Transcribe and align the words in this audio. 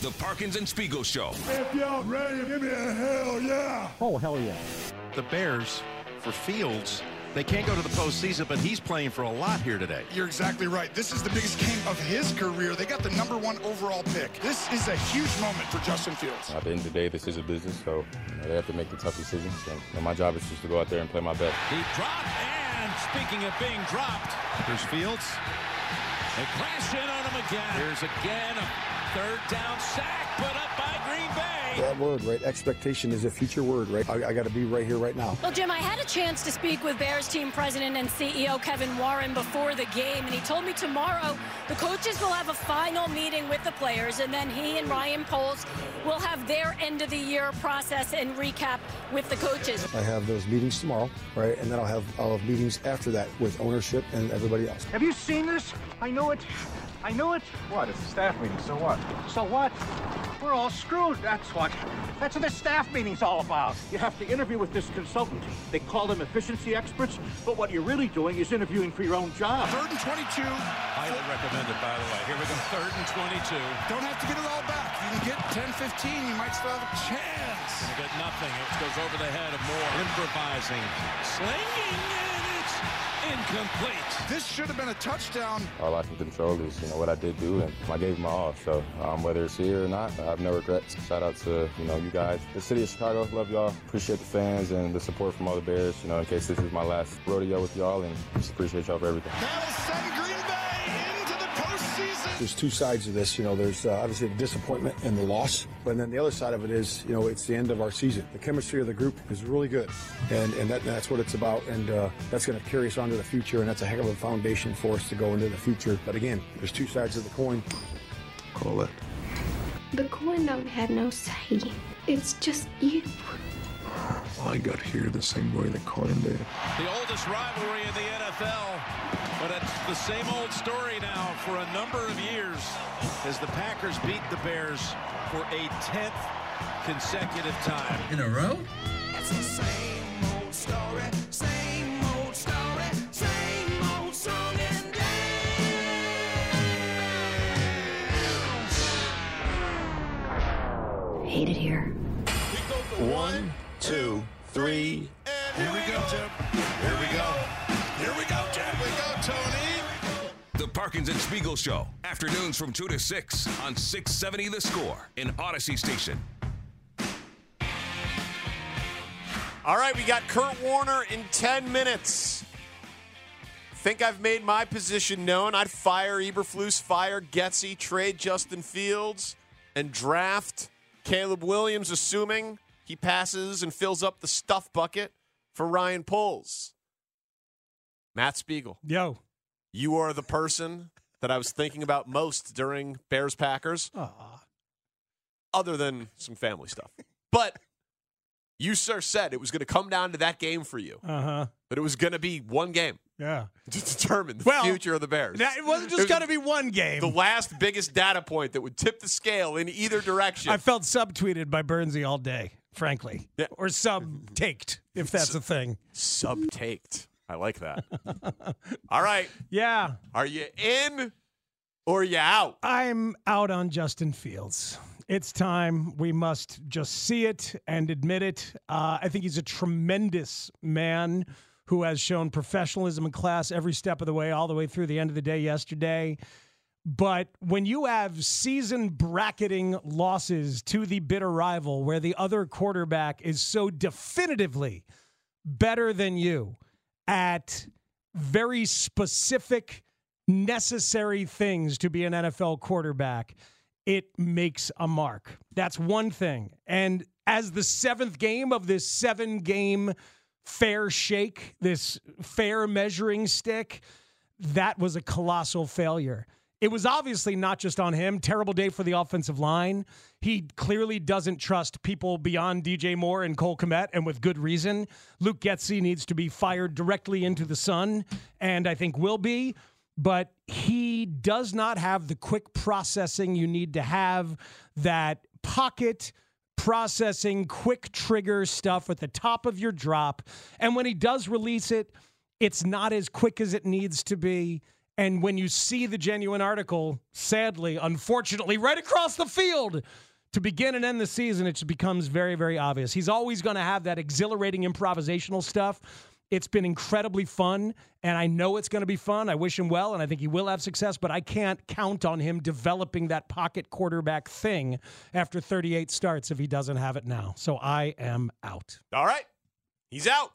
The 0.00 0.12
Parkins 0.12 0.54
and 0.54 0.68
Spiegel 0.68 1.02
Show. 1.02 1.30
If 1.48 1.74
y'all 1.74 2.04
ready, 2.04 2.44
give 2.46 2.62
me 2.62 2.68
a 2.68 2.92
hell 2.92 3.40
yeah. 3.40 3.90
Oh, 4.00 4.16
hell 4.16 4.38
yeah. 4.38 4.54
The 5.16 5.22
Bears, 5.22 5.82
for 6.20 6.30
Fields, 6.30 7.02
they 7.34 7.42
can't 7.42 7.66
go 7.66 7.74
to 7.74 7.82
the 7.82 7.88
postseason, 7.88 8.46
but 8.46 8.60
he's 8.60 8.78
playing 8.78 9.10
for 9.10 9.22
a 9.22 9.30
lot 9.30 9.60
here 9.60 9.76
today. 9.76 10.04
You're 10.14 10.26
exactly 10.26 10.68
right. 10.68 10.94
This 10.94 11.12
is 11.12 11.24
the 11.24 11.30
biggest 11.30 11.58
game 11.58 11.80
of 11.88 12.00
his 12.02 12.32
career. 12.34 12.76
They 12.76 12.84
got 12.84 13.02
the 13.02 13.10
number 13.10 13.36
one 13.36 13.58
overall 13.64 14.04
pick. 14.14 14.32
This 14.40 14.72
is 14.72 14.86
a 14.86 14.94
huge 15.10 15.40
moment 15.40 15.66
for 15.68 15.78
Justin 15.84 16.14
Fields. 16.14 16.48
At 16.50 16.62
the 16.62 16.70
end 16.70 16.78
of 16.78 16.84
the 16.84 16.90
day, 16.90 17.08
this 17.08 17.26
is 17.26 17.36
a 17.36 17.42
business, 17.42 17.76
so 17.84 18.04
you 18.30 18.36
know, 18.36 18.48
they 18.48 18.54
have 18.54 18.68
to 18.68 18.74
make 18.74 18.90
the 18.90 18.98
tough 18.98 19.16
decisions. 19.16 19.52
And 19.68 19.80
you 19.90 19.96
know, 19.96 20.02
my 20.02 20.14
job 20.14 20.36
is 20.36 20.48
just 20.48 20.62
to 20.62 20.68
go 20.68 20.80
out 20.80 20.88
there 20.90 21.00
and 21.00 21.10
play 21.10 21.22
my 21.22 21.34
best. 21.34 21.56
He 21.70 21.82
dropped, 21.96 22.28
and 22.38 22.92
speaking 23.10 23.44
of 23.44 23.52
being 23.58 23.80
dropped, 23.90 24.30
there's 24.68 24.84
Fields. 24.84 25.26
They 26.36 26.44
crash 26.54 26.94
in 26.94 27.02
on 27.02 27.24
him 27.24 27.44
again. 27.48 27.82
Here's 27.82 28.02
again 28.04 28.54
a 28.58 28.97
third 29.18 29.40
down 29.50 29.80
sack, 29.80 30.36
put 30.36 30.54
up 30.54 30.78
by 30.78 30.94
Green 31.08 31.28
Bay. 31.34 31.80
That 31.80 31.98
word, 31.98 32.22
right? 32.22 32.40
Expectation 32.44 33.10
is 33.10 33.24
a 33.24 33.30
future 33.30 33.64
word, 33.64 33.88
right? 33.88 34.08
I, 34.08 34.28
I 34.28 34.32
got 34.32 34.44
to 34.44 34.50
be 34.50 34.64
right 34.64 34.86
here, 34.86 34.96
right 34.96 35.16
now. 35.16 35.36
Well, 35.42 35.50
Jim, 35.50 35.72
I 35.72 35.78
had 35.78 35.98
a 35.98 36.04
chance 36.04 36.44
to 36.44 36.52
speak 36.52 36.84
with 36.84 37.00
Bears 37.00 37.26
team 37.26 37.50
president 37.50 37.96
and 37.96 38.08
CEO 38.08 38.62
Kevin 38.62 38.96
Warren 38.96 39.34
before 39.34 39.74
the 39.74 39.86
game, 39.86 40.24
and 40.24 40.32
he 40.32 40.38
told 40.40 40.64
me 40.64 40.72
tomorrow 40.72 41.36
the 41.66 41.74
coaches 41.74 42.20
will 42.20 42.32
have 42.32 42.48
a 42.48 42.54
final 42.54 43.08
meeting 43.08 43.48
with 43.48 43.62
the 43.64 43.72
players, 43.72 44.20
and 44.20 44.32
then 44.32 44.48
he 44.50 44.78
and 44.78 44.88
Ryan 44.88 45.24
Poles 45.24 45.66
will 46.04 46.20
have 46.20 46.46
their 46.46 46.76
end 46.80 47.02
of 47.02 47.10
the 47.10 47.18
year 47.18 47.50
process 47.60 48.14
and 48.14 48.36
recap 48.36 48.78
with 49.12 49.28
the 49.30 49.36
coaches. 49.36 49.84
I 49.96 50.02
have 50.02 50.28
those 50.28 50.46
meetings 50.46 50.78
tomorrow, 50.78 51.10
right? 51.34 51.58
And 51.58 51.72
then 51.72 51.80
I'll 51.80 51.86
have 51.86 52.04
I'll 52.20 52.38
have 52.38 52.48
meetings 52.48 52.78
after 52.84 53.10
that 53.10 53.26
with 53.40 53.60
ownership 53.60 54.04
and 54.12 54.30
everybody 54.30 54.68
else. 54.68 54.84
Have 54.84 55.02
you 55.02 55.12
seen 55.12 55.46
this? 55.46 55.74
I 56.00 56.12
know 56.12 56.30
it. 56.30 56.38
I 57.04 57.12
knew 57.12 57.34
it. 57.34 57.42
What? 57.70 57.88
It's 57.88 58.00
a 58.00 58.10
staff 58.10 58.40
meeting. 58.40 58.58
So 58.58 58.74
what? 58.74 58.98
So 59.30 59.44
what? 59.44 59.72
We're 60.42 60.52
all 60.52 60.70
screwed. 60.70 61.18
That's 61.22 61.48
what. 61.54 61.70
That's 62.18 62.34
what 62.34 62.42
the 62.42 62.50
staff 62.50 62.92
meeting's 62.92 63.22
all 63.22 63.40
about. 63.40 63.76
You 63.92 63.98
have 63.98 64.18
to 64.18 64.26
interview 64.26 64.58
with 64.58 64.72
this 64.72 64.90
consultant. 64.90 65.42
They 65.70 65.78
call 65.78 66.06
them 66.06 66.20
efficiency 66.20 66.74
experts, 66.74 67.18
but 67.46 67.56
what 67.56 67.70
you're 67.70 67.82
really 67.82 68.08
doing 68.08 68.38
is 68.38 68.50
interviewing 68.50 68.90
for 68.90 69.02
your 69.02 69.14
own 69.14 69.32
job. 69.34 69.68
Third 69.70 69.90
and 69.90 70.00
22. 70.00 70.42
Highly 70.42 71.22
recommended, 71.30 71.78
by 71.78 71.94
the 71.94 72.06
way. 72.10 72.20
Here 72.26 72.38
we 72.38 72.46
go. 72.46 72.54
Third 72.74 72.90
and 72.90 73.06
22. 73.06 73.54
Don't 73.86 74.02
have 74.02 74.18
to 74.18 74.26
get 74.26 74.38
it 74.38 74.46
all 74.50 74.62
back. 74.66 74.98
You 74.98 75.18
can 75.18 75.22
get 75.26 75.38
10, 75.54 75.70
15. 75.74 76.10
You 76.10 76.34
might 76.34 76.54
still 76.54 76.74
have 76.74 76.82
a 76.82 76.98
chance. 77.06 77.70
Gonna 77.82 78.02
get 78.02 78.12
nothing. 78.18 78.50
It 78.50 78.78
goes 78.82 78.98
over 78.98 79.16
the 79.22 79.30
head 79.30 79.54
of 79.54 79.62
Moore. 79.70 79.90
Improvising. 80.02 80.82
Slinging, 81.22 81.98
and 82.10 82.22
it's 82.22 82.27
incomplete. 83.30 84.28
This 84.28 84.46
should 84.46 84.66
have 84.66 84.76
been 84.76 84.88
a 84.88 84.94
touchdown. 84.94 85.62
All 85.80 85.94
I 85.94 86.02
can 86.02 86.16
control 86.16 86.60
is, 86.60 86.80
you 86.82 86.88
know, 86.88 86.96
what 86.96 87.08
I 87.08 87.14
did 87.14 87.38
do, 87.38 87.60
and 87.60 87.72
I 87.90 87.98
gave 87.98 88.18
my 88.18 88.28
all. 88.28 88.54
So 88.64 88.82
um, 89.02 89.22
whether 89.22 89.44
it's 89.44 89.56
here 89.56 89.84
or 89.84 89.88
not, 89.88 90.10
I 90.18 90.24
have 90.24 90.40
no 90.40 90.54
regrets. 90.54 90.96
Shout 91.06 91.22
out 91.22 91.36
to, 91.38 91.68
you 91.78 91.84
know, 91.84 91.96
you 91.96 92.10
guys. 92.10 92.40
The 92.54 92.60
city 92.60 92.82
of 92.82 92.88
Chicago, 92.88 93.28
love 93.32 93.50
y'all. 93.50 93.72
Appreciate 93.86 94.18
the 94.18 94.24
fans 94.24 94.70
and 94.70 94.94
the 94.94 95.00
support 95.00 95.34
from 95.34 95.48
all 95.48 95.54
the 95.54 95.60
Bears, 95.60 95.96
you 96.02 96.08
know, 96.08 96.18
in 96.18 96.26
case 96.26 96.46
this 96.46 96.58
is 96.58 96.72
my 96.72 96.82
last 96.84 97.18
rodeo 97.26 97.60
with 97.60 97.76
y'all, 97.76 98.02
and 98.02 98.14
just 98.34 98.52
appreciate 98.52 98.88
y'all 98.88 98.98
for 98.98 99.08
everything. 99.08 100.17
There's 102.38 102.54
two 102.54 102.70
sides 102.70 103.08
of 103.08 103.14
this. 103.14 103.36
You 103.36 103.44
know, 103.44 103.56
there's 103.56 103.84
uh, 103.84 103.98
obviously 104.00 104.28
the 104.28 104.36
disappointment 104.36 104.94
and 105.02 105.18
the 105.18 105.22
loss, 105.22 105.66
but 105.84 105.96
then 105.96 106.08
the 106.08 106.18
other 106.18 106.30
side 106.30 106.54
of 106.54 106.64
it 106.64 106.70
is, 106.70 107.04
you 107.04 107.12
know, 107.12 107.26
it's 107.26 107.46
the 107.46 107.56
end 107.56 107.72
of 107.72 107.80
our 107.80 107.90
season. 107.90 108.24
The 108.32 108.38
chemistry 108.38 108.80
of 108.80 108.86
the 108.86 108.94
group 108.94 109.18
is 109.28 109.42
really 109.42 109.66
good, 109.66 109.90
and 110.30 110.54
and 110.54 110.70
that, 110.70 110.84
that's 110.84 111.10
what 111.10 111.18
it's 111.18 111.34
about, 111.34 111.66
and 111.66 111.90
uh, 111.90 112.10
that's 112.30 112.46
going 112.46 112.58
to 112.58 112.64
carry 112.66 112.86
us 112.86 112.96
on 112.96 113.08
to 113.08 113.16
the 113.16 113.24
future, 113.24 113.58
and 113.58 113.68
that's 113.68 113.82
a 113.82 113.86
heck 113.86 113.98
of 113.98 114.06
a 114.06 114.14
foundation 114.14 114.72
for 114.72 114.94
us 114.94 115.08
to 115.08 115.16
go 115.16 115.34
into 115.34 115.48
the 115.48 115.56
future. 115.56 115.98
But 116.06 116.14
again, 116.14 116.40
there's 116.58 116.70
two 116.70 116.86
sides 116.86 117.16
of 117.16 117.24
the 117.24 117.30
coin. 117.30 117.60
Call 118.54 118.82
it. 118.82 118.90
The 119.94 120.04
coin 120.04 120.46
don't 120.46 120.68
have 120.68 120.90
no 120.90 121.10
say. 121.10 121.60
It's 122.06 122.34
just 122.34 122.68
you. 122.80 123.02
Well, 124.48 124.56
I 124.56 124.60
got 124.60 124.80
here 124.80 125.10
the 125.10 125.20
same 125.20 125.54
way 125.54 125.68
the 125.68 125.78
coin 125.80 126.14
did. 126.22 126.38
The 126.78 126.90
oldest 126.98 127.26
rivalry 127.28 127.82
in 127.82 127.92
the 127.92 128.00
NFL, 128.00 128.80
but 129.42 129.50
it's 129.50 129.78
the 129.86 129.94
same 129.94 130.26
old 130.40 130.50
story 130.52 130.98
now 131.00 131.34
for 131.44 131.54
a 131.56 131.70
number 131.74 132.02
of 132.02 132.18
years 132.18 132.56
as 133.26 133.38
the 133.38 133.46
Packers 133.48 133.98
beat 134.06 134.22
the 134.30 134.38
Bears 134.38 134.80
for 135.30 135.42
a 135.52 135.68
10th 135.84 136.14
consecutive 136.86 137.54
time. 137.56 138.00
In 138.10 138.20
a 138.20 138.28
row? 138.30 138.58
It's 139.18 139.28
the 139.28 139.42
same 139.42 140.24
old 140.40 140.54
story, 140.54 141.02
same 141.28 142.02
old 142.16 142.34
story, 142.34 142.88
same 143.10 143.82
old 144.00 144.14
song 144.14 144.54
and 144.58 144.96
Hate 151.28 151.50
it 151.50 151.56
here. 151.58 151.94
One, 152.96 153.52
two, 153.80 154.22
three. 154.58 155.08
And 155.26 155.62
here 155.62 155.72
we 155.72 155.78
go, 155.86 156.02
Jim. 156.10 156.28
Here 156.82 156.98
we 156.98 157.06
go. 157.16 157.24
Here 157.98 158.12
we 158.18 158.24
go, 158.24 158.44
Jim. 158.52 158.64
Here 158.74 158.86
we 158.86 158.96
go, 158.96 159.22
Tony. 159.22 160.28
The 160.54 160.66
Parkins 160.66 161.08
and 161.08 161.16
Spiegel 161.20 161.54
Show. 161.54 161.86
Afternoons 162.02 162.58
from 162.58 162.72
2 162.72 162.88
to 162.88 162.98
6 162.98 163.46
on 163.62 163.76
670 163.76 164.48
The 164.48 164.60
Score 164.60 165.08
in 165.16 165.28
Audacy 165.34 165.78
Station. 165.78 166.18
All 169.64 169.76
right, 169.76 169.94
we 169.94 170.02
got 170.02 170.26
Kurt 170.26 170.60
Warner 170.60 171.04
in 171.08 171.22
10 171.30 171.70
minutes. 171.70 172.44
Think 173.74 174.02
I've 174.02 174.20
made 174.20 174.44
my 174.44 174.64
position 174.64 175.24
known. 175.24 175.54
I'd 175.54 175.70
fire 175.70 176.18
Eberflus, 176.18 176.82
fire 176.82 177.20
Getsy, 177.20 177.78
trade 177.78 178.18
Justin 178.18 178.62
Fields, 178.62 179.36
and 179.76 179.92
draft 179.92 180.68
Caleb 181.04 181.44
Williams, 181.44 181.92
assuming 181.92 182.58
he 182.88 182.96
passes 182.96 183.62
and 183.62 183.72
fills 183.72 184.02
up 184.02 184.20
the 184.20 184.26
stuff 184.26 184.72
bucket 184.72 185.12
for 185.54 185.66
Ryan 185.68 186.02
Poles. 186.02 186.72
Matt 188.14 188.36
Spiegel. 188.36 188.78
Yo. 188.84 189.18
You 189.72 189.96
are 189.96 190.12
the 190.12 190.22
person 190.22 190.90
that 191.20 191.30
I 191.30 191.36
was 191.38 191.52
thinking 191.52 191.82
about 191.82 192.08
most 192.08 192.54
during 192.54 192.96
Bears 193.10 193.34
Packers, 193.34 193.90
other 195.52 195.76
than 195.76 196.08
some 196.16 196.34
family 196.34 196.68
stuff. 196.68 196.90
But 197.30 197.58
you, 198.58 198.74
sir, 198.74 199.00
said 199.00 199.32
it 199.34 199.40
was 199.40 199.50
going 199.50 199.60
to 199.60 199.66
come 199.66 199.88
down 199.88 200.12
to 200.12 200.18
that 200.18 200.38
game 200.38 200.64
for 200.64 200.78
you. 200.78 200.98
Uh 201.06 201.20
huh. 201.22 201.46
That 201.68 201.78
it 201.78 201.82
was 201.82 201.96
going 201.96 202.12
to 202.12 202.18
be 202.18 202.38
one 202.38 202.72
game 202.72 202.98
Yeah. 203.18 203.46
to 203.70 203.84
determine 203.84 204.38
the 204.38 204.44
Well, 204.44 204.64
future 204.64 204.94
of 204.94 205.00
the 205.00 205.08
Bears. 205.08 205.38
That- 205.38 205.58
it 205.58 205.64
wasn't 205.66 205.90
just 205.90 206.00
was 206.02 206.08
going 206.08 206.22
to 206.22 206.26
be 206.28 206.38
one 206.38 206.70
game. 206.70 207.00
the 207.00 207.06
last 207.08 207.58
biggest 207.58 207.92
data 207.92 208.22
point 208.22 208.52
that 208.54 208.62
would 208.62 208.76
tip 208.76 209.00
the 209.00 209.08
scale 209.08 209.56
in 209.56 209.68
either 209.68 210.00
direction. 210.00 210.50
I 210.50 210.56
felt 210.56 210.82
subtweeted 210.84 211.50
by 211.50 211.62
Bernsey 211.62 212.08
all 212.08 212.18
day, 212.18 212.52
frankly. 212.78 213.28
Or 213.50 213.68
sub-taked, 213.68 214.80
if 214.94 215.10
that's 215.10 215.34
a 215.34 215.40
thing. 215.40 215.76
Subtaked. 215.92 217.08
I 217.28 217.34
like 217.34 217.58
that. 217.58 217.84
All 218.88 219.02
right. 219.02 219.28
Yeah. 219.50 219.92
Are 220.14 220.24
you 220.24 220.46
in 220.56 221.12
or 221.86 222.02
you 222.02 222.16
out? 222.16 222.56
I'm 222.62 223.16
out 223.26 223.50
on 223.50 223.68
Justin 223.68 224.12
Fields. 224.12 224.78
It's 225.08 225.32
time. 225.32 225.96
We 225.96 226.12
must 226.12 226.60
just 226.68 227.04
see 227.04 227.26
it 227.26 227.60
and 227.66 227.90
admit 227.90 228.22
it. 228.22 228.52
Uh, 228.68 228.98
I 229.02 229.08
think 229.08 229.24
he's 229.24 229.38
a 229.38 229.42
tremendous 229.42 230.50
man 230.62 231.26
who 231.66 231.82
has 231.82 232.00
shown 232.00 232.30
professionalism 232.30 233.04
and 233.04 233.12
class 233.12 233.50
every 233.52 233.74
step 233.74 234.00
of 234.00 234.06
the 234.06 234.14
way, 234.14 234.30
all 234.30 234.48
the 234.48 234.54
way 234.54 234.66
through 234.66 234.86
the 234.86 234.98
end 234.98 235.10
of 235.10 235.14
the 235.14 235.22
day 235.22 235.40
yesterday. 235.40 236.16
But 236.96 237.28
when 237.40 237.66
you 237.66 237.84
have 237.84 238.24
season 238.24 238.88
bracketing 238.88 239.78
losses 239.84 240.62
to 240.62 240.86
the 240.86 241.00
bitter 241.00 241.30
rival, 241.30 241.84
where 241.84 242.00
the 242.00 242.14
other 242.16 242.46
quarterback 242.46 243.20
is 243.20 243.42
so 243.42 243.68
definitively 243.68 244.84
better 245.44 245.92
than 245.92 246.16
you 246.16 246.56
at 247.06 247.66
very 248.14 248.64
specific, 248.64 249.82
necessary 250.26 251.26
things 251.26 251.76
to 251.78 251.90
be 251.90 252.06
an 252.06 252.14
NFL 252.14 252.60
quarterback, 252.60 253.34
it 253.84 254.06
makes 254.16 254.72
a 254.78 254.88
mark. 254.88 255.38
That's 255.54 255.78
one 255.78 256.10
thing. 256.10 256.52
And 256.66 257.04
as 257.26 257.52
the 257.52 257.64
seventh 257.64 258.18
game 258.18 258.50
of 258.50 258.66
this 258.66 258.88
seven 258.88 259.40
game 259.40 259.92
fair 260.46 260.88
shake, 260.88 261.54
this 261.60 262.00
fair 262.22 262.66
measuring 262.66 263.26
stick, 263.26 263.82
that 264.38 264.78
was 264.78 264.96
a 264.96 265.02
colossal 265.02 265.66
failure. 265.66 266.26
It 266.60 266.72
was 266.72 266.84
obviously 266.84 267.36
not 267.36 267.60
just 267.60 267.78
on 267.78 267.92
him. 267.92 268.18
Terrible 268.18 268.52
day 268.52 268.68
for 268.68 268.82
the 268.82 268.92
offensive 268.92 269.38
line. 269.38 269.86
He 270.20 270.48
clearly 270.56 270.98
doesn't 270.98 271.36
trust 271.36 271.82
people 271.82 272.18
beyond 272.18 272.64
DJ 272.64 272.96
Moore 272.96 273.22
and 273.22 273.36
Cole 273.36 273.56
Kmet, 273.56 273.88
and 273.92 274.04
with 274.04 274.20
good 274.20 274.38
reason. 274.38 274.88
Luke 275.20 275.40
Getsy 275.40 275.80
needs 275.80 276.04
to 276.06 276.14
be 276.16 276.28
fired 276.28 276.74
directly 276.74 277.24
into 277.24 277.44
the 277.44 277.54
sun, 277.54 278.04
and 278.40 278.66
I 278.66 278.74
think 278.74 278.98
will 278.98 279.18
be. 279.18 279.54
But 279.96 280.32
he 280.46 281.06
does 281.06 281.54
not 281.54 281.78
have 281.78 282.08
the 282.08 282.16
quick 282.16 282.52
processing 282.52 283.36
you 283.36 283.46
need 283.46 283.74
to 283.74 283.82
have, 283.82 284.36
that 284.76 285.26
pocket 285.42 286.12
processing, 286.56 287.46
quick 287.46 287.92
trigger 287.92 288.44
stuff 288.44 288.90
at 288.90 288.98
the 288.98 289.08
top 289.08 289.46
of 289.46 289.58
your 289.58 289.72
drop. 289.72 290.22
And 290.58 290.74
when 290.74 290.86
he 290.86 290.94
does 290.94 291.28
release 291.28 291.70
it, 291.70 291.92
it's 292.40 292.64
not 292.64 292.92
as 292.92 293.08
quick 293.08 293.40
as 293.40 293.54
it 293.54 293.64
needs 293.64 294.02
to 294.04 294.16
be. 294.16 294.62
And 294.98 295.22
when 295.22 295.38
you 295.38 295.46
see 295.46 295.86
the 295.86 295.96
genuine 295.96 296.40
article, 296.40 296.98
sadly, 297.12 297.76
unfortunately, 297.76 298.58
right 298.58 298.76
across 298.76 299.14
the 299.14 299.26
field 299.26 299.82
to 300.32 300.40
begin 300.40 300.74
and 300.74 300.84
end 300.84 301.00
the 301.00 301.06
season, 301.06 301.46
it 301.46 301.64
becomes 301.66 302.08
very, 302.08 302.34
very 302.34 302.58
obvious. 302.58 302.92
He's 302.92 303.08
always 303.08 303.40
going 303.40 303.54
to 303.54 303.62
have 303.62 303.84
that 303.84 303.96
exhilarating 303.98 304.64
improvisational 304.64 305.40
stuff. 305.42 305.80
It's 306.32 306.48
been 306.48 306.64
incredibly 306.64 307.24
fun, 307.24 307.74
and 308.02 308.18
I 308.18 308.26
know 308.26 308.56
it's 308.56 308.68
going 308.68 308.82
to 308.82 308.86
be 308.86 308.96
fun. 308.96 309.30
I 309.30 309.36
wish 309.36 309.56
him 309.56 309.68
well, 309.68 309.94
and 309.94 310.02
I 310.02 310.06
think 310.06 310.20
he 310.20 310.26
will 310.26 310.48
have 310.48 310.60
success, 310.60 310.98
but 310.98 311.12
I 311.12 311.20
can't 311.20 311.64
count 311.68 312.04
on 312.04 312.18
him 312.18 312.40
developing 312.40 313.08
that 313.08 313.28
pocket 313.28 313.70
quarterback 313.70 314.28
thing 314.28 314.78
after 315.14 315.40
38 315.40 315.90
starts 315.92 316.30
if 316.32 316.38
he 316.38 316.48
doesn't 316.48 316.76
have 316.76 316.96
it 316.96 317.06
now. 317.06 317.34
So 317.36 317.56
I 317.56 317.94
am 317.98 318.30
out. 318.42 318.78
All 318.92 319.06
right. 319.06 319.24
He's 319.90 320.08
out. 320.08 320.32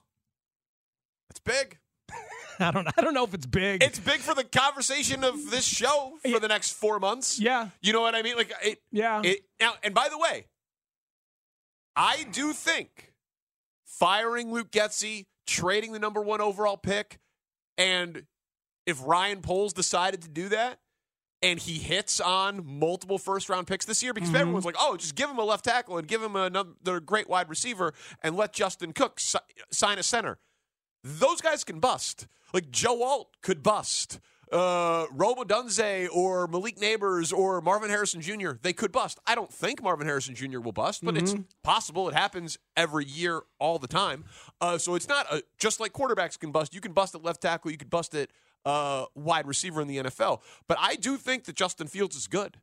That's 1.30 1.42
big. 1.42 1.78
I 2.60 2.72
don't 2.72 2.88
I 2.98 3.02
don't 3.02 3.14
know 3.14 3.24
if 3.24 3.34
it's 3.34 3.46
big. 3.46 3.84
It's 3.84 4.00
big 4.00 4.20
for 4.20 4.34
the 4.36 4.44
conversation 4.44 5.24
of 5.24 5.50
this 5.52 5.66
show 5.66 6.14
for 6.30 6.40
the 6.40 6.48
next 6.48 6.72
four 6.74 7.00
months. 7.00 7.40
Yeah. 7.40 7.70
You 7.82 7.94
know 7.94 8.02
what 8.02 8.16
I 8.16 8.22
mean? 8.22 8.36
Like 8.36 8.52
it 8.64 8.82
Yeah. 8.92 9.22
it 9.24 9.40
now 9.60 9.74
and 9.84 9.94
by 9.94 10.10
the 10.10 10.18
way, 10.18 10.46
I 11.96 12.26
do 12.32 12.54
think 12.54 13.14
firing 13.86 14.52
Luke 14.52 14.72
Getsy, 14.72 15.26
trading 15.46 15.92
the 15.94 16.00
number 16.00 16.22
one 16.22 16.42
overall 16.42 16.78
pick, 16.78 17.20
and 17.78 18.26
if 18.86 19.02
Ryan 19.06 19.42
Poles 19.42 19.74
decided 19.74 20.22
to 20.24 20.30
do 20.30 20.50
that 20.50 20.80
and 21.42 21.60
he 21.60 21.74
hits 21.78 22.20
on 22.20 22.66
multiple 22.80 23.18
first 23.18 23.50
round 23.50 23.68
picks 23.68 23.86
this 23.86 24.02
year 24.02 24.14
because 24.14 24.30
Mm-hmm. 24.30 24.38
everyone's 24.38 24.66
like, 24.66 24.76
oh, 24.80 24.98
just 24.98 25.16
give 25.16 25.30
him 25.30 25.38
a 25.38 25.44
left 25.44 25.66
tackle 25.66 25.98
and 25.98 26.08
give 26.08 26.22
him 26.24 26.36
another 26.36 27.00
great 27.00 27.30
wide 27.30 27.50
receiver 27.50 27.94
and 28.22 28.36
let 28.36 28.54
Justin 28.54 28.92
Cook 28.94 29.20
si- 29.20 29.38
sign 29.72 29.98
a 30.00 30.04
center. 30.04 30.40
Those 31.04 31.42
guys 31.42 31.64
can 31.64 31.80
bust. 31.80 32.28
Like 32.54 32.72
Joe 32.72 33.04
Alt 33.04 33.30
could 33.42 33.64
bust. 33.64 34.20
Uh, 34.52 35.08
Rome 35.12 35.38
Odunze 35.38 36.08
or 36.14 36.48
Malik 36.48 36.78
Nabers 36.78 37.34
or 37.34 37.60
Marvin 37.60 37.90
Harrison 37.90 38.22
Jr. 38.22 38.52
They 38.62 38.72
could 38.72 38.92
bust. 38.92 39.18
I 39.26 39.34
don't 39.34 39.52
think 39.52 39.82
Marvin 39.82 40.06
Harrison 40.06 40.36
Jr. 40.36 40.60
will 40.60 40.72
bust, 40.72 41.04
but 41.04 41.18
it's 41.18 41.34
possible. 41.64 42.08
It 42.08 42.14
happens 42.14 42.60
every 42.78 43.06
year, 43.06 43.42
all 43.58 43.80
the 43.80 43.88
time. 43.88 44.26
Uh, 44.62 44.78
so 44.78 44.94
it's 44.94 45.08
not 45.08 45.26
a, 45.34 45.42
just 45.58 45.80
like 45.80 45.92
quarterbacks 45.92 46.40
can 46.40 46.52
bust. 46.52 46.76
You 46.76 46.82
can 46.82 46.92
bust 46.92 47.16
at 47.16 47.24
left 47.24 47.42
tackle. 47.42 47.72
You 47.72 47.78
could 47.78 47.90
bust 47.90 48.14
at 48.14 48.30
uh, 48.64 49.06
wide 49.16 49.48
receiver 49.48 49.82
in 49.82 49.88
the 49.88 49.98
NFL. 49.98 50.42
But 50.68 50.78
I 50.80 50.96
do 50.96 51.18
think 51.18 51.46
that 51.46 51.56
Justin 51.56 51.88
Fields 51.88 52.16
is 52.16 52.28
good. 52.28 52.58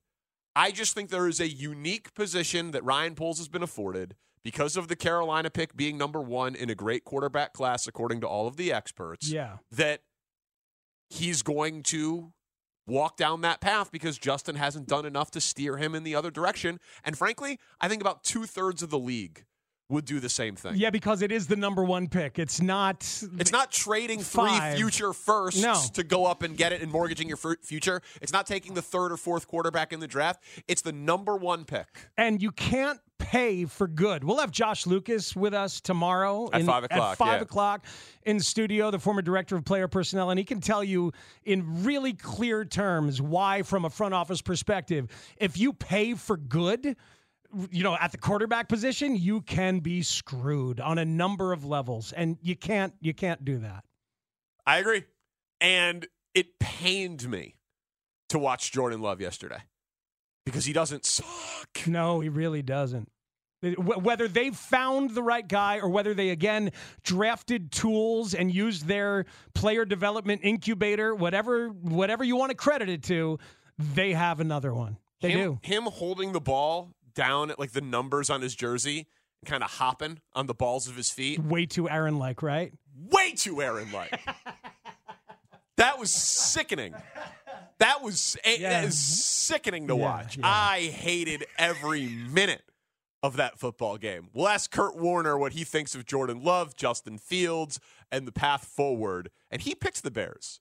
I 0.55 0.71
just 0.71 0.95
think 0.95 1.11
there 1.11 1.27
is 1.27 1.41
a 1.41 1.49
unique 1.49 2.15
position 2.15 2.71
that 2.71 2.85
Ryan 2.85 3.17
Poles 3.17 3.39
has 3.39 3.49
been 3.49 3.65
afforded 3.65 4.15
because 4.45 4.77
of 4.77 4.89
the 4.89 4.97
Carolina 4.97 5.51
pick 5.51 5.77
being 5.77 5.99
number 5.99 6.21
one 6.21 6.55
in 6.55 6.71
a 6.71 6.75
great 6.75 7.05
quarterback 7.05 7.53
class, 7.53 7.87
according 7.87 8.21
to 8.23 8.27
all 8.27 8.47
of 8.47 8.57
the 8.57 8.73
experts. 8.73 9.31
Yeah. 9.31 9.59
That 9.71 10.01
he's 11.09 11.43
going 11.43 11.83
to 11.85 12.33
walk 12.87 13.17
down 13.17 13.41
that 13.43 13.61
path 13.61 13.93
because 13.93 14.19
Justin 14.19 14.57
hasn't 14.57 14.89
done 14.89 15.07
enough 15.07 15.31
to 15.33 15.41
steer 15.41 15.77
him 15.77 15.95
in 15.95 16.03
the 16.03 16.15
other 16.15 16.31
direction. 16.31 16.81
And 17.05 17.17
frankly, 17.17 17.59
I 17.81 17.89
think 17.89 18.01
about 18.01 18.25
two 18.25 18.47
thirds 18.47 18.83
of 18.83 18.91
the 18.91 18.99
league 18.99 19.45
would 19.91 20.05
do 20.05 20.21
the 20.21 20.29
same 20.29 20.57
thing. 20.57 20.75
Yeah, 20.77 20.91
because 20.91 21.23
it 21.23 21.33
is 21.33 21.47
the 21.47 21.57
number 21.57 21.85
one 21.85 22.09
pick. 22.09 22.39
It's 22.39 22.61
not. 22.61 23.03
It's 23.39 23.53
not 23.53 23.71
trading 23.73 24.21
three 24.21 24.49
Five. 24.49 24.77
future 24.77 25.13
firsts 25.13 25.61
No. 25.63 25.81
to 25.95 26.03
go 26.05 26.27
up 26.27 26.43
and 26.43 26.57
get 26.57 26.73
it 26.73 26.81
and 26.83 26.91
mortgaging 26.91 27.29
your 27.29 27.37
fu- 27.37 27.57
future. 27.63 28.01
It's 28.23 28.33
not 28.33 28.47
taking 28.47 28.75
the 28.75 28.83
third 28.83 29.13
or 29.13 29.17
fourth 29.17 29.47
quarterback 29.49 29.93
in 29.93 30.01
the 30.01 30.07
draft. 30.09 30.43
It's 30.69 30.83
the 30.83 30.93
number 30.93 31.37
one 31.37 31.65
pick. 31.65 31.87
and 32.17 32.41
you 32.43 32.51
can't 32.53 33.01
pay 33.19 33.65
for 33.67 33.87
good. 33.87 34.25
We'll 34.25 34.39
have 34.39 34.51
Josh 34.51 34.87
Lucas 34.87 35.37
with 35.37 35.53
us 35.53 35.81
tomorrow 35.81 36.49
At 36.53 36.61
in- 36.63 36.67
five 36.67 36.85
o'clock, 36.85 37.13
At 37.13 37.19
five 37.19 37.39
yeah. 37.39 37.43
o'clock 37.43 37.85
in 38.25 38.41
studio, 38.41 38.91
the 38.91 38.99
former 38.99 39.21
director 39.23 39.57
of 39.57 39.65
player 39.65 39.89
personnel, 39.89 40.31
and 40.31 40.39
he 40.39 40.45
can 40.45 40.61
tell 40.61 40.83
you 40.83 41.13
in 41.45 41.85
really 41.85 42.13
clear 42.15 42.65
terms 42.65 43.21
why, 43.21 43.63
from 43.63 43.85
a 43.85 43.91
front 43.91 44.15
office 44.15 44.41
perspective, 44.41 45.09
if 45.37 45.59
you 45.59 45.73
pay 45.73 46.15
for 46.15 46.37
good. 46.37 46.97
You 47.71 47.83
know, 47.83 47.97
at 48.01 48.13
the 48.13 48.19
quarterback 48.19 48.69
position, 48.69 49.17
you 49.17 49.41
can 49.41 49.81
be 49.81 50.03
screwed 50.03 50.81
on 50.81 50.99
a 50.99 51.05
number 51.05 51.53
of 51.53 51.65
levels, 51.65 52.13
and 52.13 52.39
you 52.43 52.57
can't 52.57 52.95
you 53.01 53.13
can't 53.15 53.45
do 53.45 53.59
that. 53.59 53.85
I 54.67 54.79
agree. 54.79 55.05
And 55.61 56.07
it 56.35 56.59
pained 56.59 57.29
me 57.29 57.57
to 58.29 58.39
watch 58.39 58.73
Jordan 58.73 59.01
Love 59.01 59.21
yesterday 59.21 59.63
because 60.47 60.65
he 60.65 60.73
doesn't 60.73 61.05
suck. 61.05 61.87
No, 61.87 62.21
he 62.21 62.29
really 62.29 62.63
doesn't. 62.63 63.11
Whether 63.63 64.27
they 64.27 64.51
found 64.51 65.11
the 65.11 65.23
right 65.23 65.47
guy 65.47 65.81
or 65.81 65.91
whether 65.91 66.15
they 66.15 66.31
again 66.31 66.71
drafted 67.03 67.71
tools 67.71 68.33
and 68.33 68.51
used 68.55 68.87
their 68.87 69.27
player 69.55 69.85
development 69.85 70.41
incubator, 70.45 71.15
whatever 71.15 71.69
whatever 71.69 72.25
you 72.25 72.37
want 72.37 72.51
to 72.51 72.57
credit 72.57 72.89
it 72.89 73.03
to, 73.05 73.39
they 73.79 74.15
have 74.15 74.41
another 74.41 74.73
one. 74.73 74.97
They 75.21 75.33
him, 75.33 75.39
do. 75.39 75.59
Him 75.63 75.83
holding 75.85 76.33
the 76.33 76.41
ball 76.41 76.95
down 77.15 77.51
at 77.51 77.59
like 77.59 77.73
the 77.73 77.81
numbers 77.81 78.31
on 78.31 78.41
his 78.43 78.55
jersey 78.55 79.07
and 79.43 79.51
kind 79.51 79.63
of 79.65 79.71
hopping 79.71 80.21
on 80.35 80.47
the 80.47 80.55
balls 80.55 80.89
of 80.89 80.97
his 80.97 81.11
feet. 81.11 81.41
Way 81.43 81.67
too 81.67 81.89
Aaron 81.89 82.19
like, 82.19 82.43
right? 82.43 82.73
Way 83.11 83.33
too 83.33 83.61
Aaron 83.63 83.91
like. 83.93 84.19
that 85.77 85.99
was 85.99 86.11
sickening. 86.11 86.95
That 87.79 88.03
was 88.03 88.37
eh, 88.45 88.59
that 88.61 88.85
is 88.85 88.99
sickening 88.99 89.89
to 89.89 89.95
Yeah, 89.97 90.01
watch. 90.03 90.37
yeah. 90.37 90.47
I 90.47 90.81
hated 90.93 91.47
every 91.59 92.07
minute 92.09 92.63
of 93.23 93.37
that 93.37 93.59
football 93.59 93.97
game. 93.97 94.29
We'll 94.35 94.49
ask 94.49 94.71
Kurt 94.71 94.97
Warner 94.97 95.37
what 95.39 95.53
he 95.53 95.65
thinks 95.65 95.95
of 95.95 96.05
Jordan 96.07 96.43
Love, 96.43 96.77
Justin 96.77 97.19
Fields, 97.19 97.81
and 98.13 98.27
the 98.27 98.33
path 98.33 98.65
forward. 98.65 99.31
And 99.51 99.63
he 99.63 99.75
picks 99.75 100.01
the 100.01 100.11
Bears 100.11 100.61